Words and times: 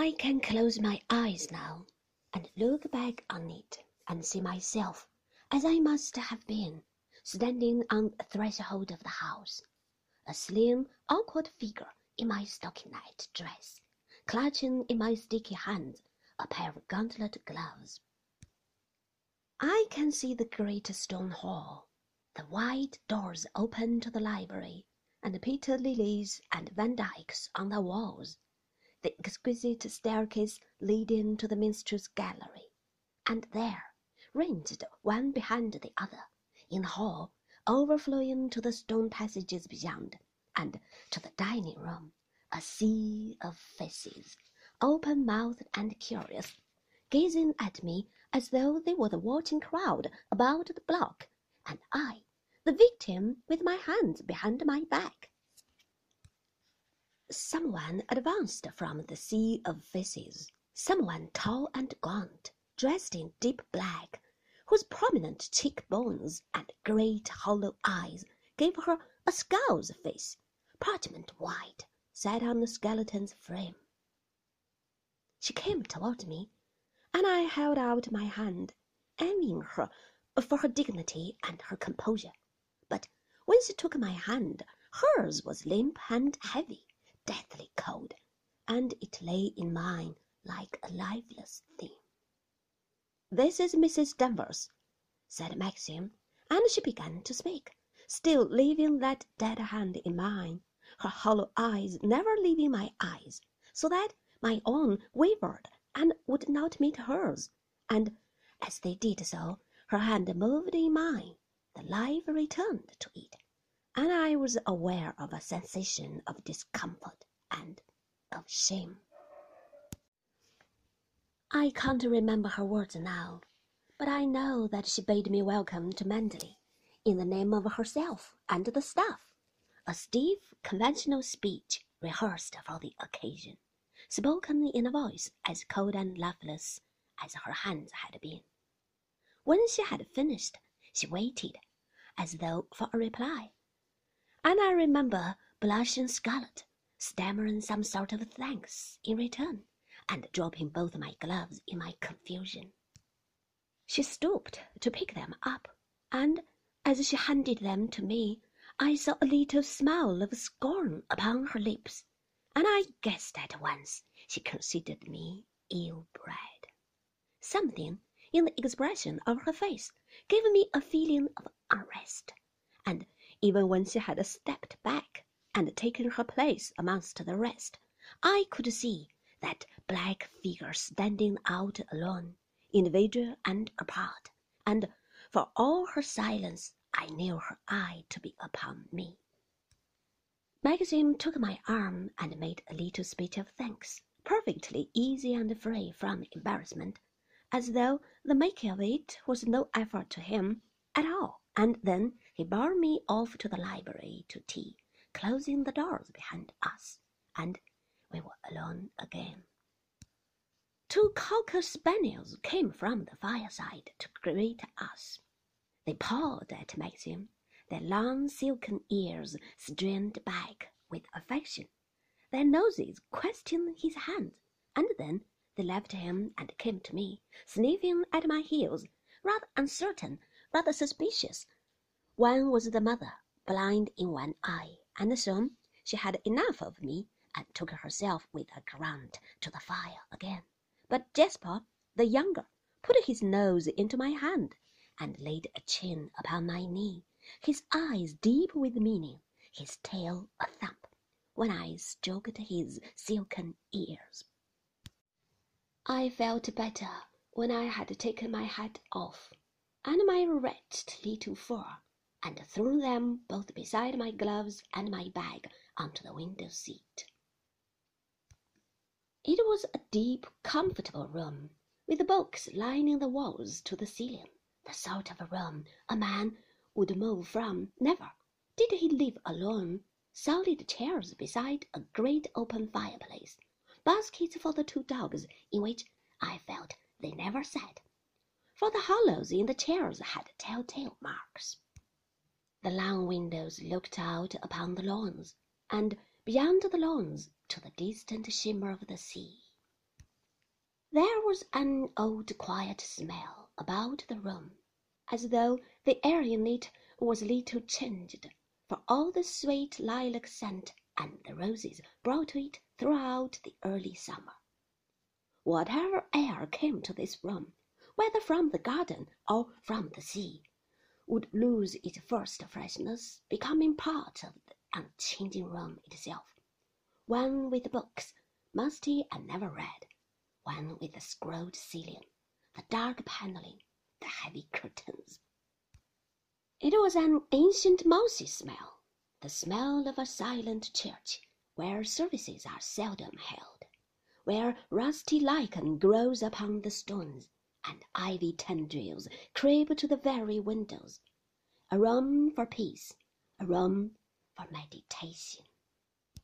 I 0.00 0.12
can 0.12 0.40
close 0.40 0.78
my 0.78 1.02
eyes 1.10 1.50
now 1.50 1.84
and 2.32 2.48
look 2.56 2.88
back 2.92 3.24
on 3.28 3.50
it 3.50 3.78
and 4.06 4.24
see 4.24 4.40
myself 4.40 5.08
as 5.50 5.64
I 5.64 5.80
must 5.80 6.16
have 6.16 6.46
been, 6.46 6.84
standing 7.24 7.82
on 7.90 8.14
the 8.16 8.22
threshold 8.30 8.92
of 8.92 9.02
the 9.02 9.08
house, 9.08 9.60
a 10.24 10.32
slim, 10.32 10.86
awkward 11.08 11.48
figure 11.48 11.92
in 12.16 12.28
my 12.28 12.44
stockinette 12.44 13.26
dress, 13.34 13.80
clutching 14.28 14.84
in 14.84 14.98
my 14.98 15.16
sticky 15.16 15.56
hands 15.56 16.00
a 16.38 16.46
pair 16.46 16.70
of 16.70 16.86
gauntlet 16.86 17.44
gloves. 17.44 18.00
I 19.58 19.88
can 19.90 20.12
see 20.12 20.32
the 20.32 20.44
great 20.44 20.86
stone 20.94 21.32
hall, 21.32 21.88
the 22.36 22.46
wide 22.46 22.98
doors 23.08 23.46
open 23.56 23.98
to 24.02 24.12
the 24.12 24.20
library, 24.20 24.86
and 25.24 25.42
Peter 25.42 25.76
Lelys 25.76 26.40
and 26.52 26.68
Van 26.68 26.94
Dycks 26.94 27.48
on 27.56 27.68
the 27.68 27.80
walls, 27.80 28.38
the 29.02 29.18
exquisite 29.18 29.82
staircase 29.90 30.58
leading 30.80 31.36
to 31.36 31.46
the 31.46 31.56
minstrel's 31.56 32.08
gallery, 32.08 32.72
and 33.26 33.46
there, 33.52 33.84
ranged 34.34 34.84
one 35.02 35.30
behind 35.32 35.72
the 35.74 35.92
other, 35.96 36.24
in 36.70 36.82
the 36.82 36.88
hall, 36.88 37.32
overflowing 37.66 38.50
to 38.50 38.60
the 38.60 38.72
stone 38.72 39.08
passages 39.08 39.66
beyond, 39.66 40.16
and 40.56 40.80
to 41.10 41.20
the 41.20 41.32
dining 41.36 41.78
room, 41.78 42.12
a 42.52 42.60
sea 42.60 43.36
of 43.40 43.56
faces, 43.56 44.36
open 44.80 45.24
mouthed 45.24 45.66
and 45.74 45.98
curious, 46.00 46.56
gazing 47.10 47.54
at 47.58 47.82
me 47.82 48.08
as 48.32 48.50
though 48.50 48.78
they 48.78 48.94
were 48.94 49.08
the 49.08 49.18
watching 49.18 49.60
crowd 49.60 50.10
about 50.30 50.66
the 50.66 50.80
block, 50.86 51.28
and 51.66 51.78
I, 51.92 52.22
the 52.64 52.72
victim, 52.72 53.42
with 53.48 53.62
my 53.62 53.76
hands 53.76 54.22
behind 54.22 54.64
my 54.66 54.84
back. 54.90 55.27
Someone 57.30 58.02
advanced 58.08 58.66
from 58.74 59.04
the 59.04 59.14
sea 59.14 59.60
of 59.66 59.84
faces, 59.84 60.50
someone 60.72 61.28
tall 61.34 61.68
and 61.74 61.94
gaunt, 62.00 62.52
dressed 62.74 63.14
in 63.14 63.34
deep 63.38 63.60
black, 63.70 64.22
whose 64.68 64.82
prominent 64.84 65.50
cheekbones 65.52 66.42
and 66.54 66.72
great 66.84 67.28
hollow 67.28 67.76
eyes 67.84 68.24
gave 68.56 68.76
her 68.76 68.96
a 69.26 69.32
skull's 69.32 69.90
face, 70.02 70.38
parchment 70.80 71.38
white, 71.38 71.84
set 72.14 72.42
on 72.42 72.60
the 72.60 72.66
skeleton's 72.66 73.34
frame. 73.34 73.76
She 75.38 75.52
came 75.52 75.82
toward 75.82 76.26
me, 76.26 76.50
and 77.12 77.26
I 77.26 77.40
held 77.40 77.76
out 77.76 78.10
my 78.10 78.24
hand, 78.24 78.72
envying 79.18 79.60
her 79.60 79.90
for 80.40 80.56
her 80.56 80.68
dignity 80.68 81.36
and 81.42 81.60
her 81.60 81.76
composure. 81.76 82.32
But 82.88 83.06
when 83.44 83.62
she 83.64 83.74
took 83.74 83.98
my 83.98 84.12
hand, 84.12 84.62
hers 84.92 85.44
was 85.44 85.66
limp 85.66 85.98
and 86.08 86.38
heavy, 86.40 86.86
deathly 87.28 87.70
cold, 87.76 88.14
and 88.66 88.94
it 89.02 89.20
lay 89.20 89.52
in 89.54 89.70
mine 89.70 90.16
like 90.46 90.78
a 90.82 90.90
lifeless 90.90 91.62
thing. 91.78 91.94
This 93.30 93.60
is 93.60 93.74
Mrs. 93.74 94.16
Danvers, 94.16 94.70
said 95.28 95.58
Maxim, 95.58 96.12
and 96.48 96.70
she 96.70 96.80
began 96.80 97.22
to 97.24 97.34
speak, 97.34 97.76
still 98.06 98.46
leaving 98.46 99.00
that 99.00 99.26
dead 99.36 99.58
hand 99.58 99.98
in 100.06 100.16
mine, 100.16 100.62
her 101.00 101.10
hollow 101.10 101.50
eyes 101.54 101.98
never 102.02 102.34
leaving 102.40 102.70
my 102.70 102.94
eyes, 102.98 103.42
so 103.74 103.90
that 103.90 104.14
my 104.40 104.62
own 104.64 104.96
wavered 105.12 105.68
and 105.94 106.14
would 106.26 106.48
not 106.48 106.80
meet 106.80 106.96
hers, 106.96 107.50
and 107.90 108.16
as 108.62 108.78
they 108.78 108.94
did 108.94 109.26
so, 109.26 109.58
her 109.88 109.98
hand 109.98 110.34
moved 110.34 110.74
in 110.74 110.94
mine, 110.94 111.36
the 111.74 111.82
life 111.82 112.26
returned 112.26 112.88
to 112.98 113.10
it, 113.14 113.36
and 113.98 114.12
I 114.12 114.36
was 114.36 114.56
aware 114.64 115.12
of 115.18 115.32
a 115.32 115.40
sensation 115.40 116.22
of 116.28 116.44
discomfort 116.44 117.24
and 117.50 117.80
of 118.30 118.44
shame. 118.46 118.98
I 121.50 121.72
can't 121.74 122.04
remember 122.04 122.48
her 122.48 122.64
words 122.64 122.94
now, 122.94 123.40
but 123.98 124.06
I 124.06 124.24
know 124.24 124.68
that 124.68 124.86
she 124.86 125.02
bade 125.02 125.28
me 125.28 125.42
welcome 125.42 125.92
to 125.94 126.04
Manderley 126.04 126.58
in 127.04 127.16
the 127.16 127.24
name 127.24 127.52
of 127.52 127.72
herself 127.72 128.36
and 128.48 128.64
the 128.66 128.80
staff, 128.80 129.18
a 129.84 129.94
stiff, 129.94 130.54
conventional 130.62 131.24
speech 131.24 131.84
rehearsed 132.00 132.56
for 132.64 132.78
the 132.78 132.94
occasion 133.00 133.56
spoken 134.08 134.68
in 134.68 134.86
a 134.86 134.92
voice 134.92 135.32
as 135.44 135.64
cold 135.64 135.96
and 135.96 136.16
lifeless 136.16 136.80
as 137.24 137.34
her 137.34 137.52
hands 137.52 137.90
had 138.04 138.20
been. 138.20 138.42
When 139.42 139.66
she 139.66 139.82
had 139.82 140.06
finished, 140.14 140.56
she 140.92 141.08
waited, 141.08 141.56
as 142.16 142.34
though 142.34 142.68
for 142.72 142.88
a 142.92 142.98
reply, 142.98 143.50
I 144.60 144.72
remember 144.72 145.36
blushing 145.60 146.08
scarlet, 146.08 146.64
stammering 146.96 147.60
some 147.60 147.84
sort 147.84 148.12
of 148.12 148.28
thanks 148.32 148.98
in 149.04 149.16
return, 149.16 149.62
and 150.08 150.26
dropping 150.32 150.70
both 150.70 150.96
my 150.96 151.14
gloves 151.20 151.60
in 151.68 151.78
my 151.78 151.94
confusion. 152.00 152.72
She 153.86 154.02
stooped 154.02 154.60
to 154.80 154.90
pick 154.90 155.14
them 155.14 155.36
up, 155.44 155.68
and 156.10 156.40
as 156.84 157.06
she 157.06 157.14
handed 157.14 157.58
them 157.58 157.86
to 157.90 158.02
me, 158.02 158.40
I 158.80 158.96
saw 158.96 159.16
a 159.22 159.26
little 159.26 159.62
smile 159.62 160.22
of 160.22 160.36
scorn 160.36 161.04
upon 161.08 161.46
her 161.46 161.60
lips 161.60 162.04
and 162.56 162.64
I 162.66 162.86
guessed 163.02 163.38
at 163.38 163.60
once 163.60 164.02
she 164.26 164.40
considered 164.40 165.06
me 165.08 165.46
ill-bred. 165.70 166.66
Something 167.40 168.00
in 168.32 168.46
the 168.46 168.54
expression 168.58 169.20
of 169.24 169.42
her 169.42 169.52
face 169.52 169.92
gave 170.26 170.42
me 170.50 170.68
a 170.74 170.80
feeling 170.80 171.28
of 171.36 171.46
unrest, 171.70 172.32
even 173.40 173.68
when 173.68 173.84
she 173.84 174.00
had 174.00 174.24
stepped 174.26 174.82
back 174.82 175.24
and 175.54 175.76
taken 175.76 176.10
her 176.10 176.24
place 176.24 176.72
amongst 176.76 177.24
the 177.24 177.36
rest, 177.36 177.78
I 178.22 178.46
could 178.50 178.72
see 178.72 179.08
that 179.40 179.64
black 179.86 180.30
figure 180.42 180.72
standing 180.72 181.38
out 181.46 181.78
alone, 181.92 182.34
individual 182.72 183.36
and 183.44 183.70
apart, 183.78 184.30
and 184.66 184.88
for 185.30 185.50
all 185.54 185.86
her 185.86 186.02
silence 186.02 186.74
I 186.92 187.06
knew 187.06 187.38
her 187.38 187.58
eye 187.68 188.04
to 188.08 188.18
be 188.18 188.34
upon 188.40 188.88
me. 188.90 189.16
Maxim 190.62 191.16
took 191.16 191.38
my 191.38 191.60
arm 191.68 192.10
and 192.18 192.36
made 192.40 192.62
a 192.68 192.74
little 192.74 193.04
speech 193.04 193.38
of 193.38 193.48
thanks, 193.50 194.00
perfectly 194.24 194.90
easy 194.94 195.32
and 195.34 195.60
free 195.60 195.92
from 195.92 196.24
embarrassment, 196.32 196.98
as 197.52 197.72
though 197.72 198.00
the 198.24 198.34
making 198.34 198.70
of 198.70 198.80
it 198.80 199.18
was 199.26 199.46
no 199.46 199.68
effort 199.74 200.10
to 200.10 200.20
him 200.20 200.62
at 200.98 201.06
all. 201.06 201.40
And 201.56 201.78
then 201.82 202.14
he 202.34 202.42
bore 202.42 202.74
me 202.74 203.00
off 203.08 203.38
to 203.38 203.48
the 203.48 203.56
library 203.56 204.24
to 204.28 204.40
tea, 204.48 204.76
closing 205.14 205.62
the 205.62 205.72
doors 205.72 206.10
behind 206.12 206.52
us, 206.62 206.98
and 207.36 207.58
we 208.12 208.20
were 208.20 208.38
alone 208.50 208.90
again. 208.98 209.44
Two 210.88 211.12
cocker 211.14 211.62
spaniels 211.62 212.36
came 212.42 212.72
from 212.72 213.04
the 213.04 213.16
fireside 213.20 213.90
to 214.00 214.08
greet 214.22 214.62
us. 214.78 215.20
They 215.86 215.94
pawed 215.94 216.50
at 216.50 216.76
Maxim 216.76 217.28
their 217.70 217.80
long 217.80 218.28
silken 218.28 218.80
ears 218.90 219.36
strained 219.56 220.18
back 220.24 220.72
with 220.90 221.02
affection, 221.14 221.68
their 222.32 222.44
noses 222.44 222.98
questioned 223.12 223.76
his 223.78 223.94
hand, 223.94 224.32
and 224.74 224.86
then 224.98 225.20
they 225.56 225.62
left 225.62 225.92
him 225.92 226.32
and 226.38 226.56
came 226.58 226.80
to 226.80 226.94
me, 226.94 227.20
sniffing 227.46 228.04
at 228.12 228.26
my 228.26 228.40
heels, 228.40 228.84
rather 229.22 229.46
uncertain, 229.56 230.18
rather 230.52 230.72
suspicious. 230.72 231.46
One 232.16 232.50
was 232.50 232.70
the 232.70 232.80
mother, 232.80 233.12
blind 233.46 233.90
in 233.96 234.12
one 234.12 234.34
eye, 234.42 234.78
and 234.98 235.18
soon 235.18 235.58
she 235.84 235.96
had 235.96 236.20
enough 236.24 236.62
of 236.62 236.80
me 236.80 237.06
and 237.34 237.44
took 237.54 237.70
herself 237.70 238.26
with 238.32 238.48
a 238.56 238.62
grunt 238.62 239.20
to 239.42 239.50
the 239.50 239.60
fire 239.60 240.00
again. 240.10 240.42
But 240.88 241.12
Jasper, 241.12 241.60
the 241.96 242.06
younger, 242.06 242.46
put 242.82 243.04
his 243.04 243.22
nose 243.22 243.66
into 243.66 243.96
my 243.96 244.10
hand 244.10 244.54
and 244.98 245.18
laid 245.18 245.50
a 245.54 245.60
chin 245.60 246.10
upon 246.18 246.46
my 246.46 246.64
knee 246.64 247.04
his 247.42 247.62
eyes 247.72 248.14
deep 248.14 248.54
with 248.54 248.74
meaning, 248.76 249.20
his 249.52 249.76
tail 249.82 250.30
a 250.40 250.46
thump, 250.46 250.86
when 251.34 251.50
I 251.50 251.76
stroked 251.76 252.38
his 252.38 252.80
silken 252.96 253.54
ears. 253.70 254.24
I 255.84 256.08
felt 256.08 256.54
better 256.54 256.88
when 257.32 257.50
I 257.50 257.64
had 257.64 257.98
taken 257.98 258.30
my 258.30 258.44
hat 258.44 258.78
off 258.92 259.30
and 259.88 260.02
my 260.04 260.22
wretched 260.22 260.94
little 261.02 261.34
fur, 261.34 261.64
and 262.22 262.38
threw 262.46 262.78
them 262.78 263.20
both 263.26 263.54
beside 263.54 263.96
my 263.96 264.10
gloves 264.10 264.62
and 264.74 264.90
my 264.90 265.08
bag 265.14 265.48
onto 265.78 266.02
the 266.02 266.12
window 266.12 266.46
seat. 266.50 267.06
It 269.24 269.38
was 269.46 269.64
a 269.72 269.80
deep, 269.90 270.26
comfortable 270.42 271.08
room, 271.08 271.48
with 271.86 272.06
books 272.06 272.50
lining 272.52 272.98
the 272.98 273.08
walls 273.08 273.62
to 273.62 273.76
the 273.76 273.86
ceiling, 273.86 274.28
the 274.66 274.74
sort 274.74 275.10
of 275.10 275.22
a 275.22 275.24
room 275.24 275.64
a 275.88 275.96
man 275.96 276.36
would 276.74 276.94
move 276.94 277.26
from. 277.26 277.72
Never 277.80 278.10
did 278.56 278.72
he 278.72 278.90
live 278.90 279.16
alone. 279.24 279.80
Solid 280.12 280.68
chairs 280.68 281.14
beside 281.14 281.64
a 281.72 281.80
great 281.80 282.26
open 282.34 282.68
fireplace, 282.68 283.38
baskets 283.84 284.36
for 284.36 284.52
the 284.52 284.64
two 284.64 284.82
dogs, 284.82 285.26
in 285.50 285.62
which 285.62 285.86
I 286.20 286.36
felt 286.46 286.74
they 287.00 287.12
never 287.12 287.42
sat, 287.42 287.80
for 288.58 288.72
the 288.72 288.80
hollows 288.80 289.30
in 289.30 289.46
the 289.46 289.54
chairs 289.54 290.00
had 290.00 290.32
telltale 290.36 290.96
marks. 291.00 291.58
The 292.64 292.70
long 292.70 293.06
windows 293.06 293.62
looked 293.62 294.00
out 294.00 294.34
upon 294.42 294.74
the 294.74 294.82
lawns, 294.82 295.36
and 295.70 295.96
beyond 296.24 296.62
the 296.62 296.76
lawns 296.76 297.30
to 297.50 297.60
the 297.60 297.70
distant 297.76 298.32
shimmer 298.32 298.72
of 298.72 298.84
the 298.88 298.96
sea. 298.96 299.44
There 300.90 301.20
was 301.20 301.44
an 301.52 301.92
old 301.96 302.36
quiet 302.36 302.80
smell 302.80 303.50
about 303.56 304.04
the 304.08 304.18
room, 304.18 304.56
as 305.12 305.28
though 305.28 305.60
the 305.84 306.04
air 306.04 306.22
in 306.22 306.44
it 306.44 306.72
was 306.98 307.22
little 307.22 307.60
changed 307.60 308.28
for 308.68 308.82
all 308.88 309.12
the 309.12 309.22
sweet 309.22 309.78
lilac 309.78 310.26
scent 310.26 310.74
and 310.96 311.20
the 311.24 311.36
roses 311.36 311.80
brought 312.02 312.30
to 312.30 312.40
it 312.40 312.58
throughout 312.76 313.38
the 313.44 313.54
early 313.64 313.94
summer. 313.94 314.32
Whatever 315.44 316.08
air 316.12 316.48
came 316.48 316.82
to 316.82 316.92
this 316.92 317.22
room, 317.22 317.52
whether 317.98 318.20
from 318.20 318.48
the 318.50 318.58
garden 318.60 319.08
or 319.28 319.48
from 319.60 319.90
the 319.96 320.00
sea, 320.00 320.40
would 321.08 321.28
lose 321.32 321.74
its 321.82 321.98
first 322.06 322.44
freshness, 322.44 323.22
becoming 323.28 323.74
part 323.74 324.22
of 324.22 324.34
the 324.46 324.54
unchanging 324.72 325.44
room 325.44 325.80
itself, 325.84 326.38
one 327.06 327.50
with 327.50 327.72
books, 327.72 328.14
musty 328.54 329.04
and 329.10 329.26
never 329.26 329.48
read, 329.50 329.84
one 330.44 330.78
with 330.78 330.92
the 330.92 331.00
scrolled 331.00 331.56
ceiling, 331.56 332.04
the 332.54 332.62
dark 332.70 333.04
panelling, 333.04 333.58
the 333.98 334.06
heavy 334.06 334.46
curtains. 334.52 335.18
It 336.60 336.80
was 336.80 336.94
an 336.94 337.22
ancient 337.32 337.84
mousy 337.84 338.26
smell, 338.26 338.78
the 339.22 339.28
smell 339.28 339.88
of 339.88 339.98
a 339.98 340.06
silent 340.06 340.72
church 340.72 341.20
where 341.56 341.82
services 341.82 342.46
are 342.46 342.60
seldom 342.60 343.16
held, 343.16 343.64
where 344.22 344.56
rusty 344.70 345.18
lichen 345.18 345.78
grows 345.78 346.22
upon 346.22 346.62
the 346.62 346.70
stones 346.70 347.28
and 347.68 347.84
ivy 347.94 348.32
tendrils 348.32 349.08
creep 349.34 349.76
to 349.76 349.86
the 349.86 349.96
very 349.96 350.40
windows. 350.40 351.00
A 351.70 351.78
room 351.78 352.30
for 352.30 352.46
peace, 352.46 352.94
a 353.40 353.46
room 353.46 353.92
for 354.34 354.46
meditation. 354.50 355.44